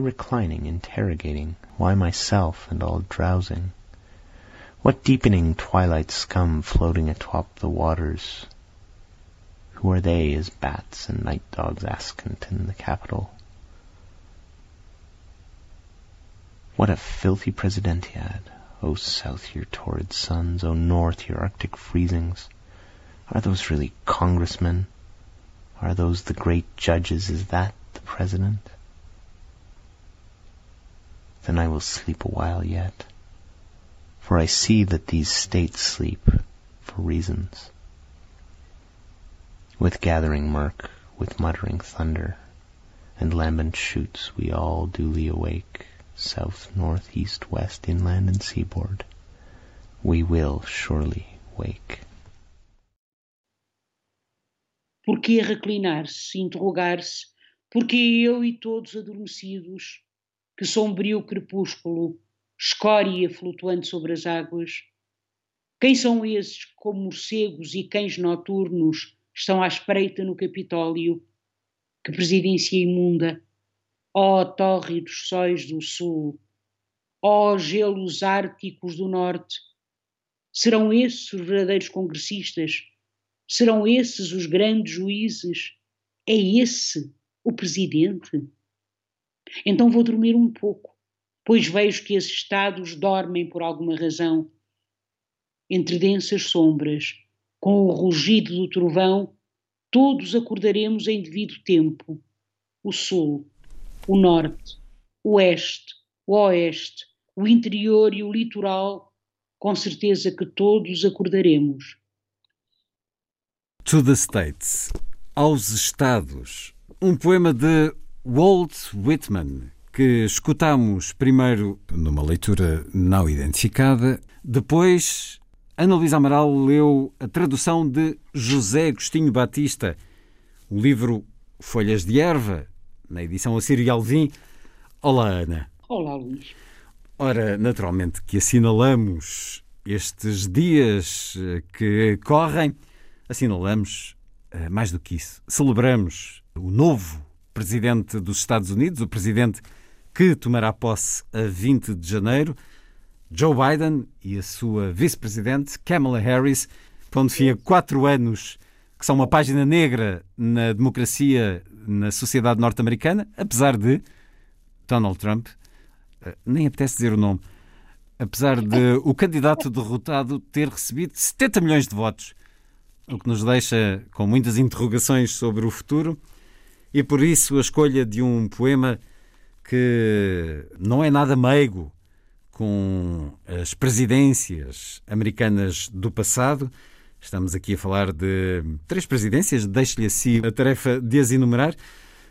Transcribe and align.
Reclining, 0.00 0.66
interrogating? 0.66 1.56
Why 1.76 1.94
myself 1.94 2.70
and 2.70 2.82
all 2.82 3.04
drowsing? 3.08 3.72
What 4.82 5.04
deepening 5.04 5.54
twilight 5.54 6.10
scum 6.10 6.62
floating 6.62 7.10
atop 7.10 7.58
the 7.58 7.68
waters? 7.68 8.46
Who 9.74 9.92
are 9.92 10.00
they 10.00 10.34
as 10.34 10.50
bats 10.50 11.08
and 11.08 11.24
night 11.24 11.42
dogs 11.50 11.84
askant 11.84 12.50
in 12.50 12.66
the 12.66 12.74
capital? 12.74 13.30
What 16.76 16.90
a 16.90 16.96
filthy 16.96 17.52
presidentiad! 17.52 18.40
O 18.82 18.94
south 18.94 19.54
your 19.54 19.66
torrid 19.66 20.12
suns, 20.14 20.64
O 20.64 20.72
north 20.72 21.28
your 21.28 21.40
arctic 21.40 21.76
freezings! 21.76 22.48
Are 23.30 23.40
those 23.40 23.68
really 23.68 23.92
congressmen? 24.06 24.86
Are 25.82 25.94
those 25.94 26.22
the 26.22 26.34
great 26.34 26.76
judges? 26.76 27.28
Is 27.28 27.46
that 27.46 27.74
the 27.92 28.00
president? 28.00 28.68
Then 31.44 31.58
I 31.58 31.68
will 31.68 31.80
sleep 31.80 32.24
a 32.24 32.28
while 32.28 32.62
yet, 32.62 33.06
for 34.20 34.36
I 34.36 34.46
see 34.46 34.84
that 34.84 35.06
these 35.06 35.30
states 35.30 35.80
sleep 35.80 36.28
for 36.82 37.00
reasons. 37.00 37.70
With 39.78 40.02
gathering 40.02 40.50
murk, 40.50 40.90
with 41.18 41.40
muttering 41.40 41.80
thunder, 41.80 42.36
and 43.18 43.32
lambent 43.32 43.76
shoots 43.76 44.36
we 44.36 44.50
all 44.52 44.86
duly 44.86 45.28
awake, 45.28 45.86
south, 46.14 46.74
north, 46.76 47.16
east, 47.16 47.50
west, 47.50 47.88
inland 47.88 48.28
and 48.28 48.42
seaboard. 48.42 49.04
We 50.02 50.22
will 50.22 50.60
surely 50.62 51.38
wake. 51.56 52.00
Por 55.06 55.20
que 55.20 55.42
reclinar-se, 55.42 56.38
interrogar-se? 56.38 57.26
Porque 57.70 57.96
eu 57.96 58.44
e 58.44 58.58
todos 58.58 58.94
adormecidos 58.94 60.00
que 60.60 60.66
sombrio 60.66 61.22
crepúsculo, 61.22 62.20
escória 62.58 63.30
flutuante 63.30 63.86
sobre 63.86 64.12
as 64.12 64.26
águas? 64.26 64.82
Quem 65.80 65.94
são 65.94 66.22
esses 66.22 66.66
que, 66.66 66.74
como 66.76 67.04
morcegos 67.04 67.74
e 67.74 67.84
cães 67.84 68.18
noturnos, 68.18 69.16
estão 69.34 69.62
à 69.62 69.66
espreita 69.66 70.22
no 70.22 70.36
Capitólio? 70.36 71.26
Que 72.04 72.12
presidência 72.12 72.76
imunda! 72.76 73.42
Ó 74.12 74.42
oh, 74.42 74.44
tórridos 74.44 75.28
sóis 75.28 75.66
do 75.66 75.80
sul! 75.80 76.38
Ó 77.22 77.54
oh, 77.54 77.58
gelos 77.58 78.22
árticos 78.22 78.98
do 78.98 79.08
norte! 79.08 79.60
Serão 80.52 80.92
esses 80.92 81.32
os 81.32 81.40
verdadeiros 81.40 81.88
congressistas? 81.88 82.82
Serão 83.48 83.88
esses 83.88 84.30
os 84.32 84.44
grandes 84.44 84.92
juízes? 84.92 85.72
É 86.28 86.36
esse 86.36 87.10
o 87.42 87.50
presidente? 87.50 88.46
Então 89.64 89.90
vou 89.90 90.02
dormir 90.02 90.34
um 90.34 90.50
pouco, 90.50 90.96
pois 91.44 91.66
vejo 91.66 92.04
que 92.04 92.14
esses 92.14 92.30
estados 92.30 92.94
dormem 92.94 93.48
por 93.48 93.62
alguma 93.62 93.96
razão. 93.96 94.50
Entre 95.68 95.98
densas 95.98 96.44
sombras, 96.44 97.14
com 97.60 97.86
o 97.86 97.92
rugido 97.92 98.54
do 98.54 98.68
trovão, 98.68 99.34
todos 99.90 100.34
acordaremos 100.34 101.06
em 101.06 101.22
devido 101.22 101.62
tempo. 101.64 102.22
O 102.82 102.92
sul, 102.92 103.48
o 104.06 104.16
norte, 104.16 104.78
o 105.22 105.34
oeste, 105.34 105.94
o 106.26 106.34
oeste, 106.34 107.06
o 107.36 107.46
interior 107.46 108.14
e 108.14 108.22
o 108.22 108.32
litoral, 108.32 109.12
com 109.58 109.74
certeza 109.74 110.34
que 110.34 110.46
todos 110.46 111.04
acordaremos. 111.04 111.98
To 113.84 114.02
the 114.02 114.12
States, 114.12 114.90
aos 115.34 115.70
Estados, 115.70 116.74
um 117.00 117.16
poema 117.16 117.52
de 117.52 117.94
Walt 118.24 118.92
Whitman, 118.94 119.70
que 119.90 120.26
escutamos 120.26 121.10
primeiro 121.14 121.80
numa 121.90 122.22
leitura 122.22 122.84
não 122.92 123.26
identificada, 123.26 124.20
depois 124.44 125.40
Ana 125.74 125.94
Luísa 125.94 126.18
Amaral 126.18 126.54
leu 126.54 127.14
a 127.18 127.26
tradução 127.26 127.88
de 127.88 128.18
José 128.34 128.88
Agostinho 128.88 129.32
Batista, 129.32 129.96
o 130.68 130.78
livro 130.78 131.24
Folhas 131.58 132.04
de 132.04 132.20
Erva, 132.20 132.66
na 133.08 133.22
edição 133.22 133.56
Assírio 133.56 133.90
Alvim. 133.90 134.30
Olá, 135.00 135.28
Ana. 135.28 135.70
Olá, 135.88 136.14
Luís. 136.14 136.54
Ora, 137.18 137.56
naturalmente 137.56 138.22
que 138.22 138.36
assinalamos 138.36 139.64
estes 139.82 140.46
dias 140.46 141.38
eh, 141.38 141.62
que 141.72 142.18
correm, 142.22 142.76
assinalamos 143.30 144.14
eh, 144.50 144.68
mais 144.68 144.92
do 144.92 145.00
que 145.00 145.14
isso. 145.14 145.42
Celebramos 145.48 146.42
o 146.54 146.70
novo 146.70 147.29
presidente 147.52 148.20
dos 148.20 148.38
Estados 148.38 148.70
Unidos, 148.70 149.00
o 149.00 149.08
presidente 149.08 149.60
que 150.14 150.34
tomará 150.34 150.72
posse 150.72 151.22
a 151.32 151.42
20 151.42 151.94
de 151.94 152.08
janeiro, 152.08 152.56
Joe 153.30 153.54
Biden 153.54 154.08
e 154.24 154.38
a 154.38 154.42
sua 154.42 154.92
vice-presidente, 154.92 155.78
Kamala 155.78 156.18
Harris, 156.18 156.68
pondo 157.10 157.30
fim 157.30 157.50
a 157.50 157.56
quatro 157.56 158.06
anos 158.06 158.58
que 158.98 159.06
são 159.06 159.14
uma 159.14 159.26
página 159.26 159.64
negra 159.64 160.22
na 160.36 160.72
democracia 160.72 161.62
na 161.86 162.10
sociedade 162.10 162.60
norte-americana, 162.60 163.26
apesar 163.36 163.76
de 163.76 164.02
Donald 164.86 165.18
Trump, 165.18 165.48
eh, 166.22 166.36
nem 166.44 166.66
apetece 166.66 166.96
dizer 166.96 167.12
o 167.12 167.16
nome, 167.16 167.40
apesar 168.18 168.60
de 168.60 169.00
o 169.02 169.14
candidato 169.14 169.70
derrotado 169.70 170.38
ter 170.38 170.68
recebido 170.68 171.12
70 171.14 171.60
milhões 171.60 171.88
de 171.88 171.94
votos, 171.94 172.34
o 173.08 173.18
que 173.18 173.26
nos 173.26 173.42
deixa 173.42 174.04
com 174.12 174.26
muitas 174.26 174.58
interrogações 174.58 175.30
sobre 175.30 175.64
o 175.64 175.70
futuro 175.70 176.18
e 176.92 177.02
por 177.02 177.22
isso 177.22 177.56
a 177.56 177.60
escolha 177.60 178.04
de 178.04 178.22
um 178.22 178.48
poema 178.48 178.98
que 179.64 180.66
não 180.78 181.04
é 181.04 181.10
nada 181.10 181.36
meigo 181.36 181.92
com 182.50 183.32
as 183.46 183.72
presidências 183.72 185.00
americanas 185.06 185.88
do 185.88 186.10
passado. 186.10 186.70
Estamos 187.20 187.54
aqui 187.54 187.74
a 187.74 187.78
falar 187.78 188.12
de 188.12 188.62
três 188.86 189.06
presidências, 189.06 189.66
deixe-lhe 189.66 190.06
assim 190.06 190.38
a 190.44 190.50
tarefa 190.50 191.00
de 191.00 191.20
as 191.20 191.30
enumerar. 191.30 191.74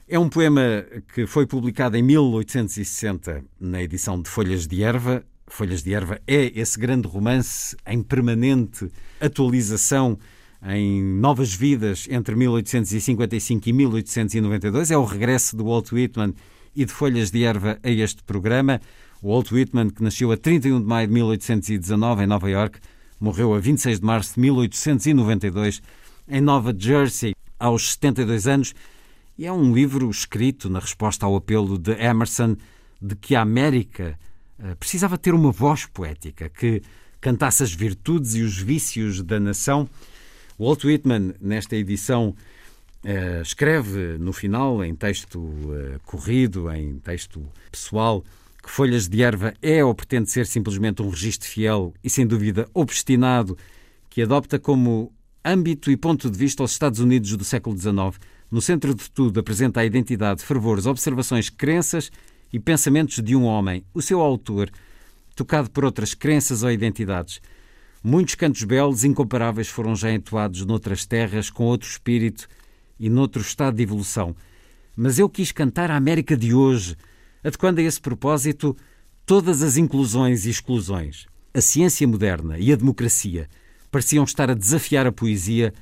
É 0.08 0.20
um 0.20 0.28
poema 0.28 0.86
que 1.14 1.26
foi 1.26 1.46
publicado 1.46 1.96
em 1.96 2.04
1860 2.04 3.44
na 3.60 3.82
edição 3.82 4.22
de 4.22 4.30
Folhas 4.30 4.68
de 4.68 4.84
Erva. 4.84 5.24
Folhas 5.48 5.82
de 5.82 5.94
Erva 5.94 6.20
é 6.28 6.52
esse 6.60 6.80
grande 6.80 7.08
romance 7.08 7.78
em 7.88 8.02
permanente 8.02 8.92
atualização 9.22 10.18
em 10.64 11.02
Novas 11.02 11.54
Vidas 11.54 12.08
entre 12.10 12.36
1855 12.36 13.70
e 13.70 13.74
1892. 13.74 14.92
É 14.92 14.98
o 14.98 15.06
regresso 15.06 15.56
de 15.56 15.64
Walt 15.64 15.92
Whitman 15.92 16.34
e 16.76 16.86
de 16.86 16.92
Folhas 16.92 17.32
de 17.32 17.44
Erva 17.44 17.80
a 17.84 17.90
este 17.90 18.24
programa. 18.24 18.82
Walt 19.22 19.52
Whitman, 19.52 19.90
que 19.90 20.04
nasceu 20.04 20.32
a 20.32 20.38
31 20.38 20.80
de 20.80 20.86
maio 20.86 21.08
de 21.08 21.14
1819 21.14 22.24
em 22.24 22.28
Nova 22.28 22.50
York, 22.50 22.80
morreu 23.20 23.54
a 23.54 23.60
26 23.60 24.00
de 24.00 24.06
março 24.06 24.36
de 24.36 24.42
1892 24.42 25.82
em 26.28 26.42
Nova 26.42 26.74
Jersey, 26.78 27.34
aos 27.60 27.94
72 27.94 28.48
anos. 28.48 28.74
E 29.38 29.46
é 29.46 29.52
um 29.52 29.74
livro 29.74 30.10
escrito 30.10 30.70
na 30.70 30.80
resposta 30.80 31.26
ao 31.26 31.36
apelo 31.36 31.78
de 31.78 31.92
Emerson 31.92 32.56
de 33.02 33.16
que 33.16 33.36
a 33.36 33.42
América 33.42 34.20
eh, 34.62 34.76
precisava 34.76 35.18
ter 35.18 35.34
uma 35.34 35.52
voz 35.52 35.86
poética 35.86 36.50
que 36.50 36.82
cantasse 37.22 37.64
as 37.64 37.74
virtudes 37.74 38.36
e 38.36 38.42
os 38.42 38.58
vícios 38.58 39.22
da 39.22 39.40
nação 39.40 39.90
Walt 40.60 40.84
Whitman, 40.84 41.36
nesta 41.40 41.78
edição, 41.78 42.36
uh, 43.06 43.42
escreve 43.42 44.18
no 44.18 44.34
final, 44.34 44.84
em 44.84 44.94
texto 44.94 45.40
uh, 45.40 46.00
corrido, 46.06 46.70
em 46.70 47.00
texto 47.00 47.42
pessoal, 47.72 48.24
que 48.62 48.70
Folhas 48.70 49.08
de 49.08 49.24
Erva 49.24 49.54
é 49.62 49.84
ou 49.84 49.96
pretende 49.96 50.30
ser 50.30 50.46
simplesmente 50.46 51.02
um 51.02 51.10
registro 51.10 51.48
fiel 51.48 51.94
e, 52.04 52.10
sem 52.10 52.28
dúvida, 52.28 52.68
obstinado, 52.74 53.58
que 54.10 54.22
adopta 54.22 54.60
como 54.60 55.14
âmbito 55.46 55.90
e 55.90 55.96
ponto 55.96 56.30
de 56.30 56.38
vista 56.38 56.62
os 56.62 56.72
Estados 56.74 57.00
Unidos 57.00 57.38
do 57.38 57.46
século 57.46 57.78
XIX. 57.78 58.20
No 58.52 58.62
centro 58.62 58.94
de 58.94 59.10
tudo, 59.12 59.40
apresenta 59.40 59.80
a 59.80 59.86
identidade, 59.86 60.44
fervores, 60.44 60.86
observações, 60.86 61.50
crenças 61.50 62.12
e 62.52 62.60
pensamentos 62.60 63.24
de 63.24 63.34
um 63.34 63.46
homem, 63.46 63.86
o 63.94 64.02
seu 64.02 64.20
autor, 64.20 64.70
tocado 65.36 65.70
por 65.70 65.86
outras 65.86 66.14
crenças 66.14 66.64
ou 66.64 66.72
identidades. 66.72 67.40
Muitos 68.02 68.36
cantos 68.36 68.64
belos 68.64 69.04
incomparáveis 69.04 69.68
foram 69.68 69.94
já 69.94 70.10
entoados 70.12 70.66
noutras 70.66 71.06
terras, 71.06 71.50
com 71.50 71.66
outro 71.66 71.90
espírito 71.90 72.48
e 72.98 73.10
noutro 73.10 73.42
estado 73.42 73.76
de 73.76 73.84
evolução. 73.84 74.34
Mas 74.96 75.20
eu 75.20 75.30
quis 75.30 75.52
cantar 75.52 75.92
a 75.92 75.98
América 75.98 76.38
de 76.38 76.54
hoje, 76.54 76.96
adequando 77.44 77.82
a 77.82 77.84
esse 77.84 78.00
propósito 78.00 78.76
todas 79.26 79.62
as 79.62 79.76
inclusões 79.76 80.46
e 80.46 80.50
exclusões. 80.50 81.26
A 81.54 81.60
ciência 81.60 82.08
moderna 82.08 82.58
e 82.58 82.72
a 82.72 82.76
democracia 82.78 83.50
pareciam 83.92 84.24
estar 84.24 84.50
a 84.50 84.54
desafiar 84.54 85.06
a 85.06 85.12
poesia 85.12 85.74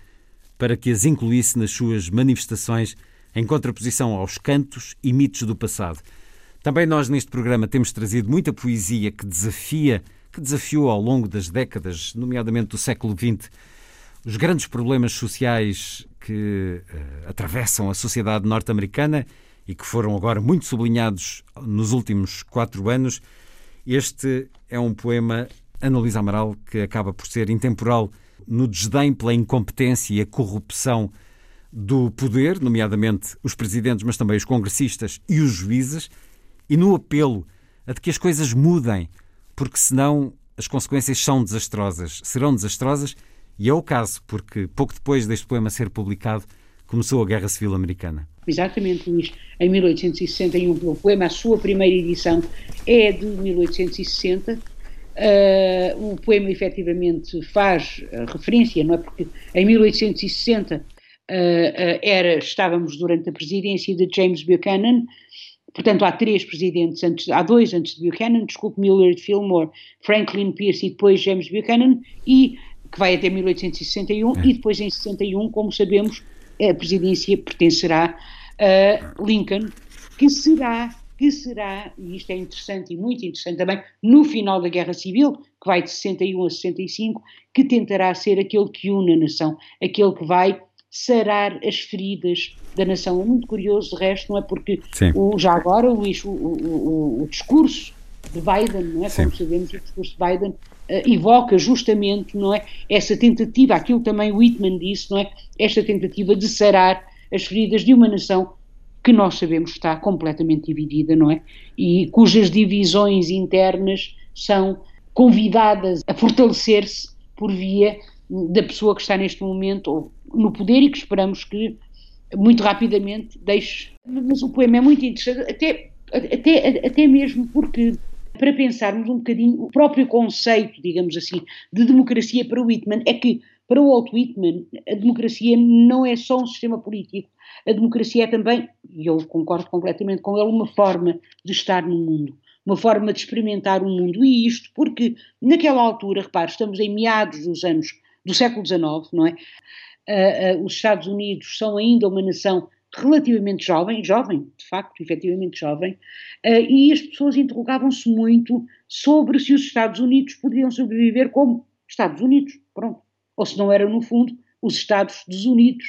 para 0.57 0.75
que 0.75 0.89
as 0.89 1.05
incluísse 1.05 1.59
nas 1.59 1.69
suas 1.69 2.09
manifestações 2.09 2.95
em 3.35 3.45
contraposição 3.45 4.13
aos 4.13 4.39
cantos 4.39 4.95
e 5.03 5.13
mitos 5.13 5.43
do 5.43 5.55
passado. 5.55 5.99
Também 6.63 6.87
nós 6.87 7.09
neste 7.09 7.29
programa 7.29 7.67
temos 7.67 7.91
trazido 7.91 8.27
muita 8.27 8.51
poesia 8.51 9.11
que 9.11 9.25
desafia 9.25 10.03
que 10.37 10.41
desafiou 10.41 10.87
ao 10.91 11.01
longo 11.01 11.27
das 11.27 11.49
décadas, 11.49 12.13
nomeadamente 12.13 12.67
do 12.67 12.77
século 12.77 13.15
XX, 13.17 13.49
os 14.23 14.37
grandes 14.37 14.67
problemas 14.67 15.11
sociais 15.13 16.07
que 16.19 16.79
uh, 16.83 17.29
atravessam 17.29 17.89
a 17.89 17.95
sociedade 17.95 18.47
norte-americana 18.47 19.25
e 19.67 19.73
que 19.73 19.83
foram 19.83 20.15
agora 20.15 20.39
muito 20.39 20.65
sublinhados 20.65 21.43
nos 21.59 21.91
últimos 21.91 22.43
quatro 22.43 22.87
anos. 22.87 23.19
Este 23.85 24.47
é 24.69 24.79
um 24.79 24.93
poema, 24.93 25.47
Ana 25.81 25.97
Amaral, 26.19 26.55
que 26.69 26.81
acaba 26.81 27.11
por 27.11 27.25
ser 27.25 27.49
intemporal 27.49 28.11
no 28.47 28.67
desdém 28.67 29.15
pela 29.15 29.33
incompetência 29.33 30.13
e 30.13 30.21
a 30.21 30.25
corrupção 30.25 31.11
do 31.73 32.11
poder, 32.11 32.61
nomeadamente 32.61 33.35
os 33.41 33.55
presidentes, 33.55 34.03
mas 34.03 34.17
também 34.17 34.37
os 34.37 34.45
congressistas 34.45 35.19
e 35.27 35.39
os 35.39 35.51
juízes, 35.51 36.11
e 36.69 36.77
no 36.77 36.93
apelo 36.93 37.43
a 37.87 37.93
de 37.93 38.01
que 38.01 38.11
as 38.11 38.19
coisas 38.19 38.53
mudem, 38.53 39.09
porque 39.57 39.77
senão 39.77 40.31
as 40.55 40.67
consequências 40.67 41.17
são 41.17 41.43
desastrosas, 41.43 42.21
serão 42.23 42.53
desastrosas, 42.53 43.17
e 43.59 43.67
é 43.67 43.73
o 43.73 43.81
caso, 43.81 44.21
porque 44.27 44.67
pouco 44.67 44.93
depois 44.93 45.25
deste 45.25 45.47
poema 45.47 45.71
ser 45.71 45.89
publicado, 45.89 46.45
começou 46.85 47.21
a 47.23 47.25
Guerra 47.25 47.49
Civil 47.49 47.73
Americana. 47.73 48.27
Exatamente, 48.47 49.09
Luís. 49.09 49.33
Em 49.59 49.67
1861, 49.67 50.71
o 50.71 50.95
poema, 50.95 51.25
a 51.25 51.29
sua 51.29 51.57
primeira 51.57 51.93
edição, 51.93 52.41
é 52.85 53.11
de 53.11 53.25
1860. 53.25 54.53
Uh, 54.53 56.13
o 56.13 56.15
poema 56.17 56.51
efetivamente 56.51 57.41
faz 57.41 58.03
referência, 58.31 58.83
não 58.83 58.93
é? 58.93 58.97
Porque 58.99 59.27
em 59.55 59.65
1860 59.65 60.75
uh, 60.75 60.83
era, 61.29 62.37
estávamos 62.37 62.97
durante 62.97 63.27
a 63.27 63.33
presidência 63.33 63.95
de 63.95 64.07
James 64.15 64.43
Buchanan, 64.43 65.05
Portanto, 65.77 66.03
há 66.05 66.11
três 66.11 66.43
presidentes, 66.43 67.03
antes, 67.03 67.29
há 67.29 67.43
dois 67.43 67.71
antes 67.71 67.95
de 67.95 68.09
Buchanan, 68.09 68.45
desculpe, 68.45 68.81
Millard 68.81 69.21
Fillmore, 69.21 69.69
Franklin 70.01 70.51
Pierce 70.51 70.87
e 70.87 70.89
depois 70.89 71.21
James 71.21 71.51
Buchanan, 71.51 72.01
e 72.25 72.57
que 72.91 72.97
vai 72.97 73.13
até 73.13 73.29
1861, 73.29 74.39
é. 74.39 74.45
e 74.47 74.53
depois 74.53 74.79
em 74.79 74.89
61, 74.89 75.51
como 75.51 75.71
sabemos, 75.71 76.23
a 76.59 76.73
presidência 76.73 77.37
pertencerá 77.37 78.17
a 78.57 79.23
Lincoln, 79.23 79.67
que 80.17 80.31
será, 80.31 80.89
que 81.15 81.29
será, 81.29 81.93
e 81.95 82.15
isto 82.15 82.31
é 82.31 82.37
interessante 82.37 82.95
e 82.95 82.97
muito 82.97 83.23
interessante 83.23 83.57
também, 83.57 83.79
no 84.01 84.23
final 84.23 84.59
da 84.59 84.69
Guerra 84.69 84.93
Civil, 84.93 85.33
que 85.33 85.67
vai 85.67 85.83
de 85.83 85.91
61 85.91 86.43
a 86.43 86.49
65, 86.49 87.21
que 87.53 87.63
tentará 87.63 88.15
ser 88.15 88.39
aquele 88.39 88.69
que 88.69 88.89
une 88.89 89.13
a 89.13 89.17
nação, 89.17 89.55
aquele 89.79 90.13
que 90.13 90.25
vai 90.25 90.59
sarar 91.05 91.59
as 91.63 91.79
feridas 91.79 92.55
da 92.75 92.83
nação. 92.83 93.21
É 93.21 93.25
muito 93.25 93.45
curioso, 93.45 93.95
de 93.95 94.03
resto, 94.03 94.31
não 94.31 94.39
é? 94.39 94.41
Porque 94.41 94.81
o, 95.13 95.37
já 95.37 95.53
agora, 95.53 95.91
Luís, 95.91 96.23
o, 96.25 96.29
o, 96.29 97.23
o, 97.23 97.27
discurso 97.29 97.93
de 98.33 98.41
Biden, 98.41 98.83
não 98.93 99.05
é? 99.05 99.09
Sim. 99.09 99.25
Como 99.25 99.35
sabemos, 99.35 99.73
o 99.73 99.79
discurso 99.79 100.17
de 100.17 100.25
Biden 100.25 100.49
uh, 100.49 101.13
evoca 101.13 101.57
justamente, 101.57 102.35
não 102.35 102.53
é? 102.53 102.65
Essa 102.89 103.15
tentativa, 103.15 103.75
aquilo 103.75 103.99
também 103.99 104.31
Whitman 104.31 104.79
disse, 104.79 105.11
não 105.11 105.19
é? 105.19 105.29
Esta 105.59 105.83
tentativa 105.83 106.35
de 106.35 106.49
sarar 106.49 107.05
as 107.31 107.45
feridas 107.45 107.83
de 107.83 107.93
uma 107.93 108.07
nação 108.07 108.53
que 109.03 109.13
nós 109.13 109.35
sabemos 109.35 109.71
está 109.71 109.95
completamente 109.97 110.65
dividida, 110.65 111.15
não 111.15 111.29
é? 111.29 111.41
E 111.77 112.07
cujas 112.07 112.49
divisões 112.49 113.29
internas 113.29 114.15
são 114.33 114.79
convidadas 115.13 116.01
a 116.07 116.13
fortalecer-se 116.13 117.09
por 117.35 117.51
via 117.51 117.97
da 118.29 118.63
pessoa 118.63 118.95
que 118.95 119.01
está 119.01 119.17
neste 119.17 119.41
momento 119.41 120.11
no 120.33 120.51
poder 120.51 120.81
e 120.81 120.89
que 120.89 120.97
esperamos 120.97 121.43
que 121.43 121.77
muito 122.35 122.61
rapidamente 122.63 123.39
deixe. 123.39 123.91
Mas 124.05 124.41
o 124.41 124.49
poema 124.49 124.77
é 124.77 124.81
muito 124.81 125.05
interessante, 125.05 125.49
até, 125.49 125.91
até, 126.11 126.85
até 126.85 127.07
mesmo 127.07 127.47
porque, 127.47 127.93
para 128.37 128.53
pensarmos 128.53 129.09
um 129.09 129.17
bocadinho, 129.17 129.63
o 129.63 129.71
próprio 129.71 130.07
conceito, 130.07 130.81
digamos 130.81 131.15
assim, 131.15 131.41
de 131.71 131.85
democracia 131.85 132.43
para 132.45 132.61
Whitman 132.61 133.03
é 133.05 133.13
que, 133.13 133.41
para 133.67 133.81
o 133.81 133.89
Walt 133.89 134.11
Whitman, 134.13 134.65
a 134.89 134.95
democracia 134.95 135.55
não 135.57 136.05
é 136.05 136.15
só 136.15 136.37
um 136.41 136.47
sistema 136.47 136.77
político, 136.79 137.29
a 137.65 137.71
democracia 137.71 138.25
é 138.25 138.27
também, 138.27 138.67
e 138.89 139.05
eu 139.05 139.17
concordo 139.25 139.69
completamente 139.69 140.21
com 140.21 140.37
ele, 140.37 140.49
uma 140.49 140.67
forma 140.67 141.19
de 141.43 141.51
estar 141.51 141.85
no 141.85 141.97
mundo 141.97 142.37
uma 142.65 142.75
forma 142.75 143.13
de 143.13 143.19
experimentar 143.19 143.81
o 143.81 143.87
mundo. 143.87 144.25
E 144.25 144.45
isto 144.45 144.69
porque, 144.75 145.15
naquela 145.41 145.81
altura, 145.81 146.23
repare, 146.23 146.51
estamos 146.51 146.81
em 146.81 146.93
meados 146.93 147.45
dos 147.45 147.63
anos 147.63 147.93
do 148.27 148.33
século 148.33 148.65
XIX, 148.65 149.11
não 149.13 149.25
é? 149.25 149.35
Uh, 150.07 150.59
uh, 150.59 150.65
os 150.65 150.73
Estados 150.73 151.07
Unidos 151.07 151.57
são 151.57 151.77
ainda 151.77 152.07
uma 152.07 152.21
nação 152.21 152.69
relativamente 152.95 153.65
jovem, 153.65 154.03
jovem, 154.03 154.51
de 154.57 154.65
facto, 154.65 155.01
efetivamente 155.01 155.59
jovem, 155.59 155.93
uh, 156.45 156.49
e 156.69 156.91
as 156.91 157.01
pessoas 157.01 157.35
interrogavam-se 157.35 158.09
muito 158.09 158.65
sobre 158.87 159.39
se 159.39 159.53
os 159.53 159.61
Estados 159.61 159.99
Unidos 159.99 160.35
poderiam 160.35 160.69
sobreviver 160.69 161.29
como 161.29 161.65
Estados 161.87 162.21
Unidos, 162.21 162.53
pronto. 162.73 163.01
Ou 163.35 163.45
se 163.45 163.57
não 163.57 163.71
eram, 163.71 163.89
no 163.89 164.01
fundo, 164.01 164.37
os 164.61 164.75
Estados 164.75 165.23
desunidos. 165.27 165.85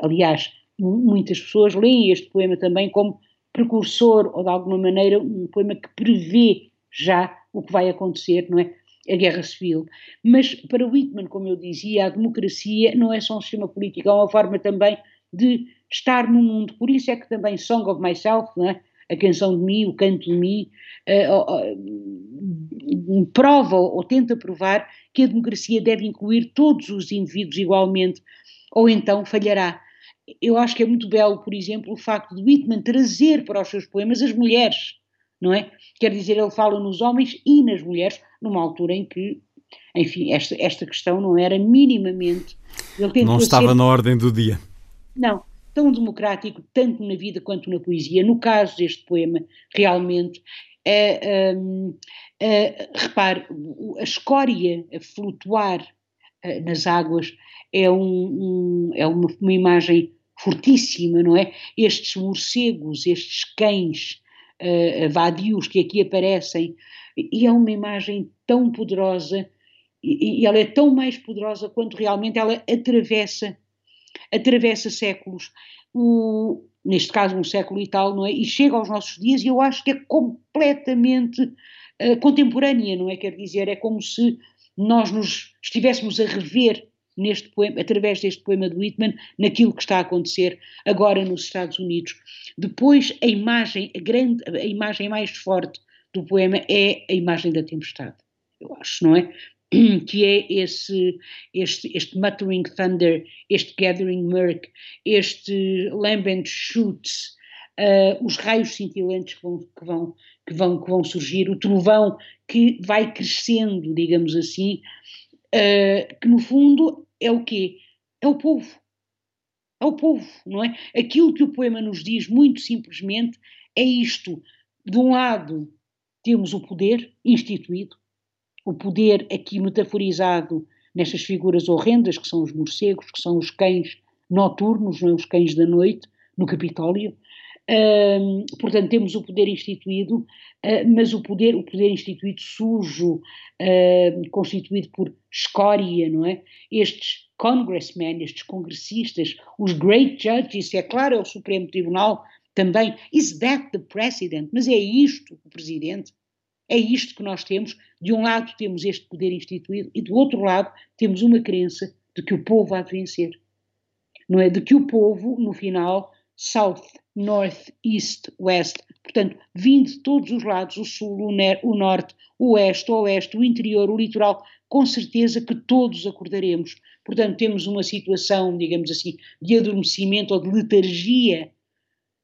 aliás, 0.00 0.50
muitas 0.78 1.40
pessoas 1.40 1.74
leem 1.74 2.10
este 2.10 2.28
poema 2.28 2.56
também 2.56 2.90
como 2.90 3.20
precursor, 3.52 4.30
ou 4.34 4.42
de 4.42 4.50
alguma 4.50 4.76
maneira, 4.76 5.18
um 5.18 5.46
poema 5.46 5.76
que 5.76 5.88
prevê 5.94 6.70
já 6.90 7.34
o 7.52 7.62
que 7.62 7.72
vai 7.72 7.88
acontecer, 7.88 8.46
não 8.50 8.58
é? 8.58 8.74
A 9.08 9.16
guerra 9.16 9.42
civil. 9.42 9.86
Mas 10.24 10.54
para 10.54 10.86
Whitman, 10.86 11.26
como 11.26 11.48
eu 11.48 11.56
dizia, 11.56 12.06
a 12.06 12.10
democracia 12.10 12.94
não 12.94 13.12
é 13.12 13.20
só 13.20 13.38
um 13.38 13.40
sistema 13.40 13.68
político, 13.68 14.08
é 14.08 14.12
uma 14.12 14.30
forma 14.30 14.58
também 14.58 14.96
de 15.32 15.66
estar 15.90 16.30
no 16.30 16.42
mundo. 16.42 16.74
Por 16.74 16.90
isso 16.90 17.10
é 17.10 17.16
que 17.16 17.28
também 17.28 17.56
Song 17.56 17.88
of 17.90 18.00
Myself, 18.00 18.48
é? 18.60 18.80
a 19.12 19.16
canção 19.16 19.58
de 19.58 19.64
mim, 19.64 19.86
o 19.86 19.94
canto 19.94 20.24
de 20.24 20.32
mim, 20.32 20.70
uh, 21.08 21.40
uh, 23.20 23.26
prova 23.26 23.76
ou 23.76 24.02
tenta 24.04 24.36
provar 24.36 24.88
que 25.12 25.24
a 25.24 25.26
democracia 25.26 25.82
deve 25.82 26.06
incluir 26.06 26.52
todos 26.54 26.88
os 26.88 27.12
indivíduos 27.12 27.58
igualmente, 27.58 28.22
ou 28.72 28.88
então 28.88 29.24
falhará. 29.24 29.80
Eu 30.40 30.56
acho 30.56 30.76
que 30.76 30.82
é 30.82 30.86
muito 30.86 31.08
belo, 31.08 31.42
por 31.42 31.52
exemplo, 31.52 31.92
o 31.92 31.96
facto 31.96 32.34
de 32.34 32.42
Whitman 32.42 32.82
trazer 32.82 33.44
para 33.44 33.60
os 33.60 33.68
seus 33.68 33.84
poemas 33.86 34.22
as 34.22 34.32
mulheres 34.32 35.01
não 35.42 35.52
é? 35.52 35.68
Quer 35.98 36.12
dizer, 36.12 36.38
ele 36.38 36.52
fala 36.52 36.78
nos 36.78 37.00
homens 37.00 37.36
e 37.44 37.64
nas 37.64 37.82
mulheres, 37.82 38.20
numa 38.40 38.62
altura 38.62 38.94
em 38.94 39.04
que, 39.04 39.42
enfim, 39.96 40.32
esta, 40.32 40.54
esta 40.56 40.86
questão 40.86 41.20
não 41.20 41.36
era 41.36 41.58
minimamente. 41.58 42.56
não 42.96 43.38
estava 43.38 43.68
ser, 43.68 43.74
na 43.74 43.84
ordem 43.84 44.16
do 44.16 44.30
dia. 44.30 44.60
Não, 45.16 45.42
tão 45.74 45.90
democrático, 45.90 46.62
tanto 46.72 47.02
na 47.04 47.16
vida 47.16 47.40
quanto 47.40 47.68
na 47.68 47.80
poesia. 47.80 48.24
No 48.24 48.38
caso 48.38 48.76
deste 48.76 49.04
poema, 49.04 49.40
realmente, 49.74 50.40
é, 50.84 51.52
um, 51.56 51.98
é, 52.38 52.88
repare, 52.94 53.44
a 53.98 54.02
escória 54.04 54.84
a 54.94 55.00
flutuar 55.00 55.84
é, 56.40 56.60
nas 56.60 56.86
águas 56.86 57.36
é, 57.72 57.90
um, 57.90 58.00
um, 58.00 58.90
é 58.94 59.04
uma, 59.08 59.28
uma 59.40 59.52
imagem 59.52 60.12
fortíssima, 60.38 61.20
não 61.20 61.36
é? 61.36 61.52
Estes 61.76 62.14
morcegos, 62.14 63.06
estes 63.06 63.44
cães 63.56 64.22
uh, 64.62 65.10
vadios 65.10 65.66
que 65.68 65.80
aqui 65.80 66.00
aparecem, 66.00 66.76
e 67.16 67.46
é 67.46 67.52
uma 67.52 67.70
imagem 67.70 68.30
tão 68.46 68.70
poderosa, 68.70 69.48
e, 70.02 70.40
e 70.40 70.46
ela 70.46 70.58
é 70.58 70.64
tão 70.64 70.94
mais 70.94 71.18
poderosa 71.18 71.68
quanto 71.68 71.96
realmente 71.96 72.38
ela 72.38 72.62
atravessa, 72.70 73.56
atravessa 74.32 74.90
séculos, 74.90 75.52
o, 75.94 76.64
neste 76.84 77.12
caso 77.12 77.36
um 77.36 77.44
século 77.44 77.80
e 77.80 77.86
tal, 77.86 78.14
não 78.14 78.26
é? 78.26 78.32
E 78.32 78.44
chega 78.44 78.76
aos 78.76 78.88
nossos 78.88 79.18
dias 79.18 79.42
e 79.42 79.48
eu 79.48 79.60
acho 79.60 79.84
que 79.84 79.90
é 79.90 80.00
completamente 80.06 81.42
uh, 81.42 82.16
contemporânea, 82.20 82.96
não 82.96 83.10
é? 83.10 83.16
Quer 83.16 83.36
dizer, 83.36 83.68
é 83.68 83.76
como 83.76 84.00
se 84.00 84.38
nós 84.76 85.10
nos 85.10 85.54
estivéssemos 85.62 86.18
a 86.18 86.24
rever 86.24 86.88
neste 87.16 87.48
poema, 87.50 87.80
através 87.80 88.20
deste 88.20 88.42
poema 88.42 88.68
de 88.68 88.76
Whitman, 88.76 89.14
naquilo 89.38 89.74
que 89.74 89.82
está 89.82 89.98
a 89.98 90.00
acontecer 90.00 90.58
agora 90.86 91.24
nos 91.24 91.44
Estados 91.44 91.78
Unidos. 91.78 92.14
Depois, 92.56 93.12
a 93.22 93.26
imagem, 93.26 93.90
a 93.96 94.00
grande, 94.00 94.42
a 94.48 94.64
imagem 94.64 95.08
mais 95.08 95.30
forte 95.30 95.80
do 96.14 96.24
poema 96.24 96.58
é 96.68 97.04
a 97.08 97.12
imagem 97.12 97.52
da 97.52 97.62
tempestade, 97.62 98.16
eu 98.60 98.74
acho, 98.80 99.04
não 99.04 99.16
é? 99.16 99.32
Que 100.06 100.24
é 100.24 100.52
esse, 100.52 101.18
este, 101.54 101.90
este 101.96 102.18
muttering 102.18 102.62
thunder, 102.76 103.24
este 103.48 103.74
gathering 103.78 104.24
murk, 104.24 104.68
este 105.04 105.88
lambent 105.90 106.46
shoots, 106.46 107.34
uh, 107.80 108.24
os 108.24 108.36
raios 108.36 108.74
cintilantes 108.74 109.34
que 109.34 109.42
vão, 109.42 109.58
que 109.58 109.84
vão, 109.84 110.14
que 110.46 110.54
vão, 110.54 110.82
que 110.82 110.90
vão 110.90 111.04
surgir, 111.04 111.48
o 111.48 111.58
trovão 111.58 112.16
que 112.48 112.78
vai 112.84 113.12
crescendo, 113.12 113.94
digamos 113.94 114.36
assim, 114.36 114.80
uh, 115.54 116.20
que 116.20 116.28
no 116.28 116.38
fundo 116.38 117.06
é 117.20 117.30
o 117.30 117.44
quê? 117.44 117.78
É 118.20 118.28
o 118.28 118.36
povo. 118.36 118.80
É 119.80 119.84
o 119.84 119.94
povo, 119.94 120.26
não 120.46 120.64
é? 120.64 120.76
Aquilo 120.96 121.34
que 121.34 121.42
o 121.42 121.52
poema 121.52 121.80
nos 121.80 122.04
diz, 122.04 122.28
muito 122.28 122.60
simplesmente, 122.60 123.38
é 123.76 123.82
isto. 123.82 124.42
De 124.84 124.98
um 124.98 125.10
lado, 125.10 125.72
temos 126.22 126.54
o 126.54 126.60
poder 126.60 127.12
instituído, 127.24 127.96
o 128.64 128.72
poder 128.72 129.26
aqui 129.32 129.58
metaforizado 129.58 130.66
nestas 130.94 131.22
figuras 131.22 131.68
horrendas, 131.68 132.18
que 132.18 132.28
são 132.28 132.42
os 132.42 132.52
morcegos, 132.52 133.10
que 133.10 133.20
são 133.20 133.38
os 133.38 133.50
cães 133.50 134.00
noturnos, 134.30 135.00
não 135.00 135.10
é? 135.10 135.14
os 135.14 135.24
cães 135.24 135.54
da 135.54 135.66
noite, 135.66 136.08
no 136.36 136.46
Capitólio. 136.46 137.16
Portanto, 138.60 138.90
temos 138.90 139.14
o 139.14 139.22
poder 139.22 139.48
instituído, 139.48 140.18
uh, 140.18 140.88
mas 140.94 141.14
o 141.14 141.22
poder, 141.22 141.54
o 141.54 141.62
poder 141.62 141.90
instituído 141.90 142.40
sujo, 142.40 143.14
uh, 143.16 144.30
constituído 144.30 144.88
por 144.90 145.14
escória, 145.30 146.10
não 146.10 146.26
é? 146.26 146.42
Estes 146.70 147.28
congressmen, 147.36 148.22
estes 148.22 148.42
congressistas, 148.42 149.36
os 149.58 149.72
great 149.72 150.22
judges, 150.22 150.74
é 150.74 150.82
claro, 150.82 151.16
é 151.16 151.20
o 151.20 151.24
Supremo 151.24 151.68
Tribunal 151.68 152.22
também. 152.54 152.94
Is 153.12 153.38
that 153.38 153.70
the 153.72 153.78
president? 153.78 154.50
Mas 154.52 154.68
é 154.68 154.76
isto 154.76 155.38
o 155.44 155.50
presidente? 155.50 156.12
É 156.68 156.76
isto 156.76 157.14
que 157.14 157.22
nós 157.22 157.44
temos. 157.44 157.76
De 158.00 158.12
um 158.12 158.22
lado 158.22 158.52
temos 158.56 158.84
este 158.84 159.06
poder 159.08 159.32
instituído 159.32 159.90
e 159.94 160.02
do 160.02 160.14
outro 160.14 160.40
lado 160.40 160.72
temos 160.96 161.22
uma 161.22 161.40
crença 161.40 161.94
de 162.14 162.22
que 162.22 162.34
o 162.34 162.44
povo 162.44 162.74
há 162.74 162.82
de 162.82 162.92
vencer. 162.92 163.30
Não 164.28 164.40
é? 164.40 164.48
De 164.48 164.60
que 164.60 164.74
o 164.74 164.86
povo, 164.86 165.36
no 165.38 165.52
final, 165.52 166.10
South, 166.36 166.82
North, 167.14 167.70
East, 167.84 168.30
West, 168.40 168.78
portanto, 169.02 169.36
vindo 169.54 169.90
de 169.90 170.00
todos 170.00 170.30
os 170.30 170.42
lados, 170.42 170.76
o 170.76 170.84
Sul, 170.84 171.18
o, 171.20 171.70
o 171.70 171.76
Norte, 171.76 172.14
o 172.38 172.52
Oeste, 172.52 172.90
o 172.90 173.02
Oeste, 173.02 173.36
o 173.36 173.44
Interior, 173.44 173.90
o 173.90 173.96
Litoral, 173.96 174.42
com 174.68 174.86
certeza 174.86 175.40
que 175.40 175.54
todos 175.54 176.06
acordaremos. 176.06 176.76
Portanto, 177.04 177.36
temos 177.36 177.66
uma 177.66 177.82
situação, 177.82 178.56
digamos 178.56 178.90
assim, 178.90 179.16
de 179.40 179.58
adormecimento 179.58 180.32
ou 180.32 180.40
de 180.40 180.50
letargia 180.50 181.52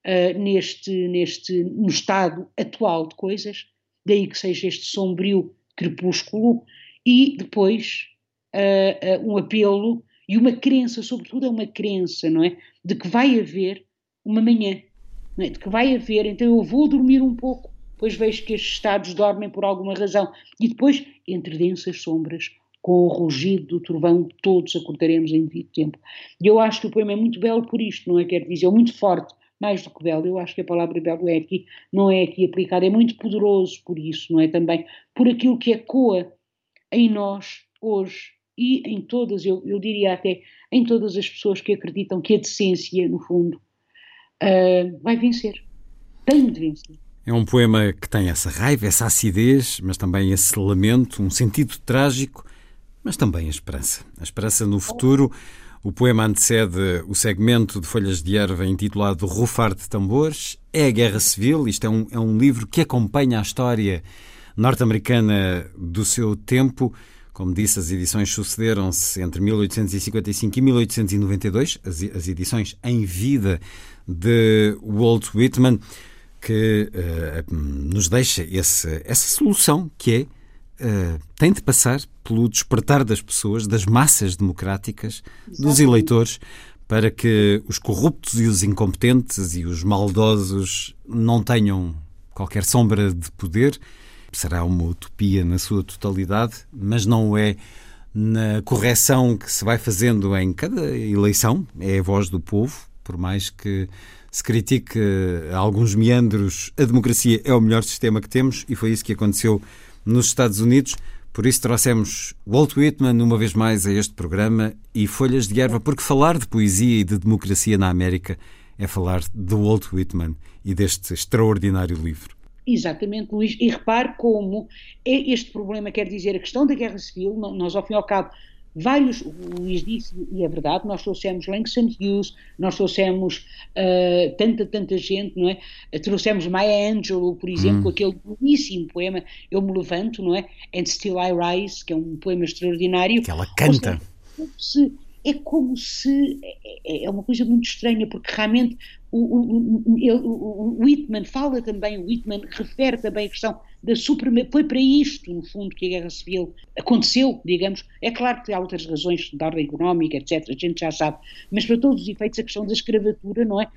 uh, 0.06 0.38
neste, 0.38 1.08
neste, 1.08 1.64
no 1.64 1.88
estado 1.88 2.48
atual 2.56 3.06
de 3.06 3.14
coisas, 3.16 3.66
daí 4.06 4.26
que 4.26 4.38
seja 4.38 4.68
este 4.68 4.86
sombrio 4.86 5.54
crepúsculo, 5.76 6.64
e 7.04 7.36
depois 7.36 8.06
uh, 8.54 9.20
uh, 9.22 9.30
um 9.30 9.36
apelo 9.36 10.02
e 10.28 10.36
uma 10.36 10.52
crença, 10.52 11.02
sobretudo 11.02 11.46
é 11.46 11.48
uma 11.48 11.66
crença, 11.66 12.28
não 12.28 12.44
é? 12.44 12.56
De 12.84 12.94
que 12.94 13.08
vai 13.08 13.38
haver 13.38 13.84
uma 14.24 14.40
manhã, 14.40 14.82
é? 15.38 15.50
De 15.50 15.58
que 15.58 15.68
vai 15.68 15.94
haver, 15.94 16.26
então 16.26 16.46
eu 16.46 16.62
vou 16.62 16.88
dormir 16.88 17.22
um 17.22 17.34
pouco, 17.34 17.70
depois 17.92 18.14
vejo 18.14 18.44
que 18.44 18.54
estes 18.54 18.72
estados 18.74 19.14
dormem 19.14 19.48
por 19.48 19.64
alguma 19.64 19.94
razão, 19.94 20.32
e 20.60 20.68
depois, 20.68 21.04
entre 21.26 21.56
densas 21.56 22.00
sombras, 22.02 22.50
com 22.82 23.04
o 23.04 23.08
rugido 23.08 23.66
do 23.66 23.80
trovão, 23.80 24.28
todos 24.42 24.74
acordaremos 24.76 25.32
em 25.32 25.44
devido 25.44 25.68
tempo. 25.72 25.98
E 26.42 26.46
eu 26.46 26.58
acho 26.58 26.80
que 26.80 26.86
o 26.86 26.90
poema 26.90 27.12
é 27.12 27.16
muito 27.16 27.40
belo 27.40 27.66
por 27.66 27.80
isto, 27.80 28.08
não 28.08 28.18
é? 28.18 28.24
Quer 28.24 28.46
dizer, 28.46 28.66
é 28.66 28.70
muito 28.70 28.96
forte, 28.96 29.34
mais 29.60 29.82
do 29.82 29.90
que 29.90 30.04
belo, 30.04 30.26
eu 30.26 30.38
acho 30.38 30.54
que 30.54 30.60
a 30.60 30.64
palavra 30.64 31.00
belo 31.00 31.28
é 31.28 31.36
aqui, 31.36 31.66
não 31.92 32.10
é 32.10 32.22
aqui 32.22 32.44
aplicada, 32.44 32.86
é 32.86 32.90
muito 32.90 33.16
poderoso 33.16 33.82
por 33.84 33.98
isso, 33.98 34.32
não 34.32 34.40
é? 34.40 34.48
Também 34.48 34.86
por 35.14 35.28
aquilo 35.28 35.58
que 35.58 35.72
ecoa 35.72 36.32
em 36.92 37.10
nós 37.10 37.64
hoje 37.80 38.32
e 38.56 38.82
em 38.86 39.00
todas, 39.00 39.44
eu, 39.44 39.62
eu 39.66 39.78
diria 39.78 40.14
até 40.14 40.42
em 40.70 40.84
todas 40.84 41.16
as 41.16 41.28
pessoas 41.28 41.60
que 41.60 41.72
acreditam 41.72 42.20
que 42.20 42.34
a 42.34 42.38
decência, 42.38 43.08
no 43.08 43.18
fundo, 43.18 43.60
uh, 44.42 45.00
vai 45.02 45.16
vencer. 45.16 45.62
Tem 46.24 46.50
de 46.50 46.60
vencer. 46.60 46.96
É 47.24 47.32
um 47.32 47.44
poema 47.44 47.92
que 47.92 48.08
tem 48.08 48.28
essa 48.30 48.48
raiva, 48.48 48.86
essa 48.86 49.06
acidez, 49.06 49.80
mas 49.82 49.96
também 49.96 50.32
esse 50.32 50.58
lamento, 50.58 51.22
um 51.22 51.28
sentido 51.28 51.76
trágico, 51.84 52.44
mas 53.04 53.16
também 53.16 53.46
a 53.46 53.50
esperança. 53.50 54.02
A 54.18 54.22
esperança 54.22 54.66
no 54.66 54.80
futuro. 54.80 55.30
O 55.82 55.92
poema 55.92 56.24
antecede 56.24 57.04
o 57.06 57.14
segmento 57.14 57.80
de 57.80 57.86
Folhas 57.86 58.22
de 58.22 58.36
Erva 58.36 58.66
intitulado 58.66 59.26
Rufar 59.26 59.74
de 59.74 59.88
Tambores. 59.88 60.58
É 60.72 60.86
a 60.86 60.90
Guerra 60.90 61.20
Civil, 61.20 61.68
isto 61.68 61.86
é 61.86 61.90
um, 61.90 62.06
é 62.10 62.18
um 62.18 62.36
livro 62.36 62.66
que 62.66 62.80
acompanha 62.80 63.38
a 63.38 63.42
história 63.42 64.02
norte-americana 64.56 65.70
do 65.76 66.04
seu 66.04 66.34
tempo. 66.34 66.92
Como 67.38 67.54
disse, 67.54 67.78
as 67.78 67.88
edições 67.92 68.32
sucederam-se 68.32 69.22
entre 69.22 69.40
1855 69.40 70.58
e 70.58 70.60
1892, 70.60 71.78
as, 71.86 72.02
as 72.02 72.26
edições 72.26 72.76
em 72.82 73.04
vida 73.04 73.60
de 74.08 74.76
Walt 74.82 75.32
Whitman, 75.32 75.78
que 76.40 76.90
uh, 76.92 77.54
nos 77.54 78.08
deixa 78.08 78.42
esse, 78.42 79.02
essa 79.04 79.28
solução 79.28 79.88
que 79.96 80.12
é 80.12 80.38
Uh, 80.80 81.18
tem 81.34 81.52
de 81.52 81.60
passar 81.60 82.00
pelo 82.22 82.48
despertar 82.48 83.02
das 83.02 83.20
pessoas, 83.20 83.66
das 83.66 83.84
massas 83.84 84.36
democráticas, 84.36 85.24
Exatamente. 85.48 85.60
dos 85.60 85.80
eleitores, 85.80 86.38
para 86.86 87.10
que 87.10 87.60
os 87.66 87.80
corruptos 87.80 88.40
e 88.40 88.44
os 88.44 88.62
incompetentes 88.62 89.56
e 89.56 89.64
os 89.64 89.82
maldosos 89.82 90.94
não 91.04 91.42
tenham 91.42 91.96
qualquer 92.32 92.64
sombra 92.64 93.12
de 93.12 93.28
poder 93.32 93.76
será 94.32 94.64
uma 94.64 94.84
utopia 94.84 95.44
na 95.44 95.58
sua 95.58 95.82
totalidade, 95.82 96.54
mas 96.72 97.06
não 97.06 97.36
é 97.36 97.56
na 98.14 98.62
correção 98.64 99.36
que 99.36 99.50
se 99.50 99.64
vai 99.64 99.78
fazendo 99.78 100.36
em 100.36 100.52
cada 100.52 100.96
eleição, 100.96 101.66
é 101.78 101.98
a 101.98 102.02
voz 102.02 102.28
do 102.28 102.40
povo, 102.40 102.74
por 103.04 103.16
mais 103.16 103.50
que 103.50 103.88
se 104.30 104.42
critique 104.42 104.98
alguns 105.54 105.94
meandros, 105.94 106.72
a 106.76 106.84
democracia 106.84 107.40
é 107.44 107.54
o 107.54 107.60
melhor 107.60 107.82
sistema 107.82 108.20
que 108.20 108.28
temos 108.28 108.64
e 108.68 108.74
foi 108.74 108.90
isso 108.90 109.04
que 109.04 109.12
aconteceu 109.12 109.60
nos 110.04 110.26
Estados 110.26 110.60
Unidos. 110.60 110.96
Por 111.32 111.46
isso 111.46 111.60
trouxemos 111.60 112.34
Walt 112.46 112.76
Whitman 112.76 113.22
uma 113.22 113.38
vez 113.38 113.54
mais 113.54 113.86
a 113.86 113.92
este 113.92 114.14
programa 114.14 114.74
e 114.94 115.06
Folhas 115.06 115.46
de 115.46 115.60
Erva, 115.60 115.78
porque 115.78 116.02
falar 116.02 116.38
de 116.38 116.48
poesia 116.48 117.00
e 117.00 117.04
de 117.04 117.18
democracia 117.18 117.78
na 117.78 117.88
América 117.88 118.38
é 118.76 118.86
falar 118.86 119.22
de 119.32 119.54
Walt 119.54 119.92
Whitman 119.92 120.36
e 120.64 120.74
deste 120.74 121.14
extraordinário 121.14 121.96
livro. 121.96 122.37
Exatamente, 122.68 123.32
Luís. 123.32 123.56
E 123.58 123.70
repare 123.70 124.14
como 124.18 124.68
é 125.04 125.32
este 125.32 125.50
problema, 125.50 125.90
quer 125.90 126.06
dizer, 126.06 126.36
a 126.36 126.38
questão 126.38 126.66
da 126.66 126.74
guerra 126.74 126.98
civil, 126.98 127.34
nós 127.34 127.74
ao 127.74 127.86
fim 127.86 127.94
e 127.94 127.96
ao 127.96 128.02
cabo, 128.02 128.30
vários, 128.76 129.22
o 129.22 129.32
Luís 129.58 129.82
disse, 129.82 130.14
e 130.30 130.44
é 130.44 130.48
verdade, 130.48 130.86
nós 130.86 131.02
trouxemos 131.02 131.46
Langston 131.46 131.88
Hughes, 131.98 132.34
nós 132.58 132.76
trouxemos 132.76 133.46
uh, 133.70 134.36
tanta, 134.36 134.66
tanta 134.66 134.98
gente, 134.98 135.32
não 135.34 135.48
é? 135.48 135.58
Trouxemos 136.00 136.46
Maya 136.46 136.92
Angelou, 136.92 137.34
por 137.34 137.48
exemplo, 137.48 137.86
hum. 137.86 137.88
aquele 137.88 138.14
belíssimo 138.22 138.86
poema 138.88 139.24
Eu 139.50 139.62
Me 139.62 139.72
Levanto, 139.72 140.22
não 140.22 140.34
é? 140.34 140.46
And 140.74 140.84
Still 140.84 141.16
I 141.18 141.32
Rise, 141.32 141.82
que 141.82 141.94
é 141.94 141.96
um 141.96 142.16
poema 142.16 142.44
extraordinário. 142.44 143.22
Que 143.22 143.30
ela 143.30 143.46
canta. 143.56 143.98
Seja, 144.58 144.92
é 145.24 145.34
como 145.34 145.76
se. 145.76 146.38
É, 146.84 147.04
é 147.04 147.10
uma 147.10 147.22
coisa 147.22 147.44
muito 147.44 147.64
estranha, 147.64 148.06
porque 148.06 148.30
realmente 148.34 148.76
o, 149.10 149.18
o, 149.18 150.78
o, 150.78 150.84
Whitman 150.84 151.24
fala 151.24 151.62
também, 151.62 151.98
o 151.98 152.06
Whitman 152.06 152.42
refere 152.50 152.98
também 152.98 153.26
a 153.26 153.30
questão 153.30 153.60
da 153.82 153.96
supremacia. 153.96 154.50
Foi 154.52 154.64
para 154.64 154.80
isto, 154.80 155.32
no 155.32 155.42
fundo, 155.42 155.74
que 155.74 155.86
a 155.86 155.88
Guerra 155.88 156.10
Civil 156.10 156.54
aconteceu, 156.78 157.40
digamos. 157.44 157.84
É 158.02 158.10
claro 158.10 158.42
que 158.42 158.52
há 158.52 158.60
outras 158.60 158.84
razões 158.86 159.30
da 159.32 159.46
ordem 159.46 159.64
económica, 159.64 160.16
etc., 160.16 160.44
a 160.50 160.52
gente 160.52 160.80
já 160.80 160.90
sabe, 160.90 161.18
mas 161.50 161.64
para 161.64 161.78
todos 161.78 162.02
os 162.02 162.08
efeitos, 162.08 162.38
a 162.38 162.42
questão 162.42 162.66
da 162.66 162.72
escravatura, 162.72 163.44
não 163.44 163.60
é? 163.60 163.68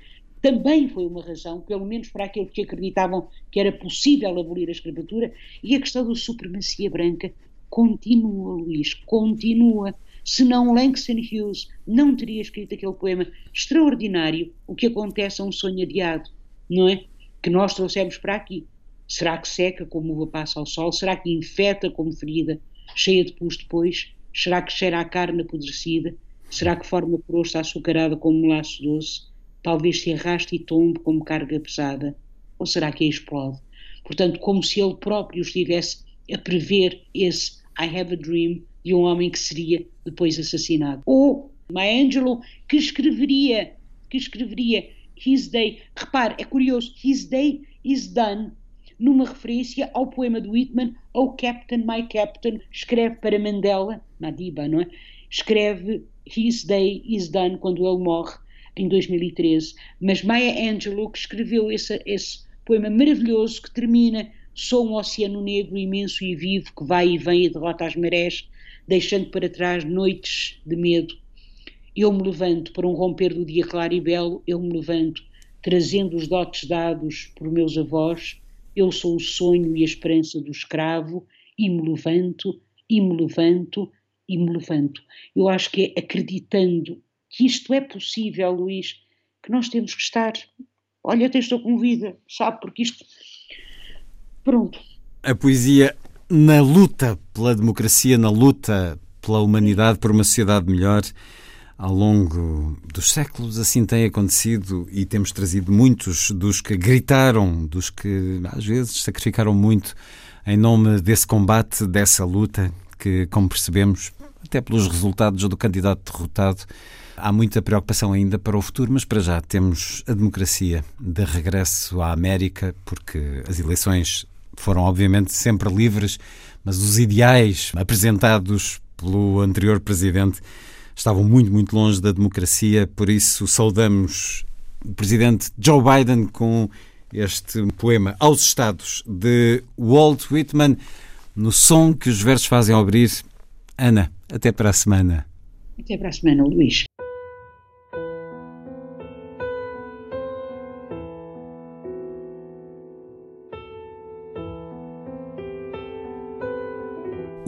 Também 0.42 0.88
foi 0.88 1.06
uma 1.06 1.22
razão, 1.22 1.60
pelo 1.60 1.86
menos 1.86 2.08
para 2.08 2.24
aqueles 2.24 2.50
que 2.50 2.62
acreditavam 2.62 3.28
que 3.50 3.60
era 3.60 3.70
possível 3.70 4.38
abolir 4.38 4.68
a 4.68 4.72
escravatura, 4.72 5.32
e 5.62 5.74
a 5.74 5.80
questão 5.80 6.06
da 6.06 6.14
supremacia 6.14 6.90
branca 6.90 7.32
continua, 7.70 8.56
Luís, 8.56 8.92
continua 8.92 9.94
senão 10.24 10.72
Langston 10.72 11.18
Hughes 11.18 11.68
não 11.86 12.16
teria 12.16 12.40
escrito 12.40 12.74
aquele 12.74 12.92
poema 12.92 13.26
extraordinário, 13.52 14.52
O 14.66 14.74
que 14.74 14.86
acontece 14.86 15.40
a 15.40 15.44
um 15.44 15.52
sonho 15.52 15.82
adiado, 15.82 16.30
não 16.70 16.88
é? 16.88 17.04
Que 17.42 17.50
nós 17.50 17.74
trouxemos 17.74 18.16
para 18.18 18.36
aqui. 18.36 18.66
Será 19.08 19.36
que 19.36 19.48
seca 19.48 19.84
como 19.84 20.14
uva 20.14 20.26
passa 20.26 20.58
ao 20.58 20.66
sol? 20.66 20.92
Será 20.92 21.16
que 21.16 21.30
infeta 21.30 21.90
como 21.90 22.12
ferida, 22.12 22.60
cheia 22.94 23.24
de 23.24 23.32
pus 23.32 23.56
depois? 23.56 24.12
Será 24.34 24.62
que 24.62 24.72
cheira 24.72 25.00
a 25.00 25.04
carne 25.04 25.42
apodrecida? 25.42 26.14
Será 26.50 26.76
que 26.76 26.86
forma 26.86 27.18
crosta 27.26 27.60
açucarada 27.60 28.16
como 28.16 28.44
um 28.44 28.48
laço 28.48 28.82
doce? 28.82 29.22
Talvez 29.62 30.02
se 30.02 30.12
arraste 30.12 30.56
e 30.56 30.58
tombe 30.58 30.98
como 31.00 31.24
carga 31.24 31.58
pesada? 31.60 32.16
Ou 32.58 32.66
será 32.66 32.92
que 32.92 33.04
a 33.04 33.08
explode? 33.08 33.58
Portanto, 34.04 34.38
como 34.40 34.62
se 34.62 34.80
ele 34.80 34.94
próprio 34.96 35.42
estivesse 35.42 36.04
a 36.32 36.38
prever 36.38 37.02
esse 37.14 37.61
I 37.78 37.86
have 37.86 38.12
a 38.12 38.16
dream 38.16 38.62
de 38.84 38.94
um 38.94 39.02
homem 39.02 39.30
que 39.30 39.38
seria 39.38 39.86
depois 40.04 40.38
assassinado. 40.38 41.02
Ou 41.06 41.50
Maya 41.72 42.04
Angelou, 42.04 42.40
que 42.68 42.76
escreveria, 42.76 43.74
que 44.10 44.16
escreveria 44.16 44.90
His 45.24 45.48
Day, 45.48 45.82
repare, 45.96 46.34
é 46.38 46.44
curioso, 46.44 46.94
His 47.02 47.24
Day 47.24 47.62
is 47.84 48.08
Done, 48.08 48.52
numa 48.98 49.24
referência 49.24 49.90
ao 49.94 50.06
poema 50.08 50.40
de 50.40 50.48
Whitman, 50.48 50.94
Oh 51.14 51.30
Captain, 51.30 51.78
My 51.78 52.06
Captain, 52.08 52.60
escreve 52.70 53.16
para 53.16 53.38
Mandela, 53.38 54.04
Madiba, 54.20 54.68
não 54.68 54.80
é? 54.80 54.86
Escreve 55.30 56.04
His 56.36 56.64
Day 56.64 57.02
is 57.06 57.28
Done 57.28 57.58
quando 57.58 57.86
ele 57.86 58.02
morre 58.02 58.36
em 58.76 58.88
2013. 58.88 59.74
Mas 60.00 60.22
Maya 60.22 60.70
Angelou, 60.70 61.10
que 61.10 61.18
escreveu 61.18 61.70
esse, 61.70 62.00
esse 62.06 62.44
poema 62.64 62.90
maravilhoso 62.90 63.62
que 63.62 63.72
termina 63.72 64.30
Sou 64.54 64.86
um 64.86 64.94
oceano 64.94 65.42
negro 65.42 65.78
imenso 65.78 66.22
e 66.24 66.34
vivo 66.34 66.72
que 66.76 66.84
vai 66.84 67.08
e 67.08 67.18
vem 67.18 67.46
e 67.46 67.48
derrota 67.48 67.86
as 67.86 67.96
marés, 67.96 68.48
deixando 68.86 69.30
para 69.30 69.48
trás 69.48 69.82
noites 69.82 70.60
de 70.66 70.76
medo. 70.76 71.14
Eu 71.96 72.12
me 72.12 72.22
levanto 72.22 72.72
para 72.72 72.86
um 72.86 72.92
romper 72.92 73.32
do 73.32 73.46
dia 73.46 73.66
claro 73.66 73.94
e 73.94 74.00
belo, 74.00 74.42
eu 74.46 74.60
me 74.60 74.72
levanto, 74.72 75.22
trazendo 75.62 76.16
os 76.16 76.28
dotes 76.28 76.68
dados 76.68 77.32
por 77.36 77.50
meus 77.50 77.78
avós. 77.78 78.40
Eu 78.76 78.92
sou 78.92 79.16
o 79.16 79.20
sonho 79.20 79.74
e 79.76 79.82
a 79.82 79.86
esperança 79.86 80.40
do 80.40 80.50
escravo, 80.50 81.26
e 81.58 81.70
me 81.70 81.88
levanto, 81.88 82.60
e 82.88 83.00
me 83.00 83.16
levanto, 83.16 83.90
e 84.28 84.36
me 84.36 84.52
levanto. 84.52 85.02
Eu 85.34 85.48
acho 85.48 85.70
que 85.70 85.94
é 85.96 86.00
acreditando 86.00 87.02
que 87.30 87.46
isto 87.46 87.72
é 87.72 87.80
possível, 87.80 88.50
Luís, 88.50 89.00
que 89.42 89.50
nós 89.50 89.68
temos 89.68 89.94
que 89.94 90.02
estar. 90.02 90.32
Olha, 91.02 91.26
até 91.26 91.38
estou 91.38 91.60
com 91.60 91.78
vida, 91.78 92.18
sabe? 92.28 92.60
Porque 92.60 92.82
isto. 92.82 93.04
Pronto. 94.44 94.78
A 95.22 95.34
poesia 95.34 95.94
na 96.28 96.60
luta 96.60 97.18
pela 97.32 97.54
democracia, 97.54 98.16
na 98.16 98.30
luta 98.30 98.98
pela 99.20 99.40
humanidade, 99.40 99.98
por 99.98 100.10
uma 100.10 100.24
sociedade 100.24 100.70
melhor. 100.70 101.02
Ao 101.78 101.92
longo 101.92 102.78
dos 102.92 103.12
séculos, 103.12 103.58
assim 103.58 103.84
tem 103.84 104.04
acontecido 104.04 104.86
e 104.90 105.04
temos 105.04 105.32
trazido 105.32 105.72
muitos 105.72 106.30
dos 106.30 106.60
que 106.60 106.76
gritaram, 106.76 107.66
dos 107.66 107.90
que 107.90 108.40
às 108.52 108.64
vezes 108.64 109.02
sacrificaram 109.02 109.52
muito 109.52 109.94
em 110.46 110.56
nome 110.56 111.00
desse 111.00 111.26
combate, 111.26 111.86
dessa 111.86 112.24
luta, 112.24 112.72
que, 112.98 113.26
como 113.26 113.48
percebemos, 113.48 114.12
até 114.44 114.60
pelos 114.60 114.86
resultados 114.86 115.48
do 115.48 115.56
candidato 115.56 116.12
derrotado, 116.12 116.62
há 117.16 117.32
muita 117.32 117.60
preocupação 117.60 118.12
ainda 118.12 118.38
para 118.38 118.56
o 118.56 118.62
futuro, 118.62 118.92
mas 118.92 119.04
para 119.04 119.20
já 119.20 119.40
temos 119.40 120.02
a 120.06 120.14
democracia 120.14 120.84
de 121.00 121.24
regresso 121.24 122.00
à 122.00 122.12
América, 122.12 122.74
porque 122.84 123.42
as 123.48 123.58
eleições 123.58 124.26
foram 124.56 124.82
obviamente 124.82 125.32
sempre 125.32 125.72
livres, 125.72 126.18
mas 126.64 126.78
os 126.78 126.98
ideais 126.98 127.72
apresentados 127.74 128.80
pelo 128.96 129.40
anterior 129.40 129.80
presidente 129.80 130.40
estavam 130.94 131.24
muito, 131.24 131.50
muito 131.50 131.74
longe 131.74 132.00
da 132.00 132.12
democracia, 132.12 132.86
por 132.86 133.08
isso 133.08 133.46
saudamos 133.46 134.44
o 134.84 134.92
presidente 134.94 135.50
Joe 135.58 135.82
Biden 135.82 136.26
com 136.26 136.68
este 137.12 137.64
poema 137.76 138.16
aos 138.18 138.40
Estados 138.42 139.02
de 139.06 139.62
Walt 139.78 140.30
Whitman, 140.30 140.76
no 141.36 141.52
som 141.52 141.92
que 141.92 142.08
os 142.08 142.22
versos 142.22 142.46
fazem 142.46 142.74
abrir. 142.74 143.10
Ana, 143.76 144.12
até 144.32 144.52
para 144.52 144.70
a 144.70 144.72
semana. 144.72 145.26
Até 145.78 145.96
para 145.96 146.08
a 146.08 146.12
semana, 146.12 146.44
Luís. 146.44 146.84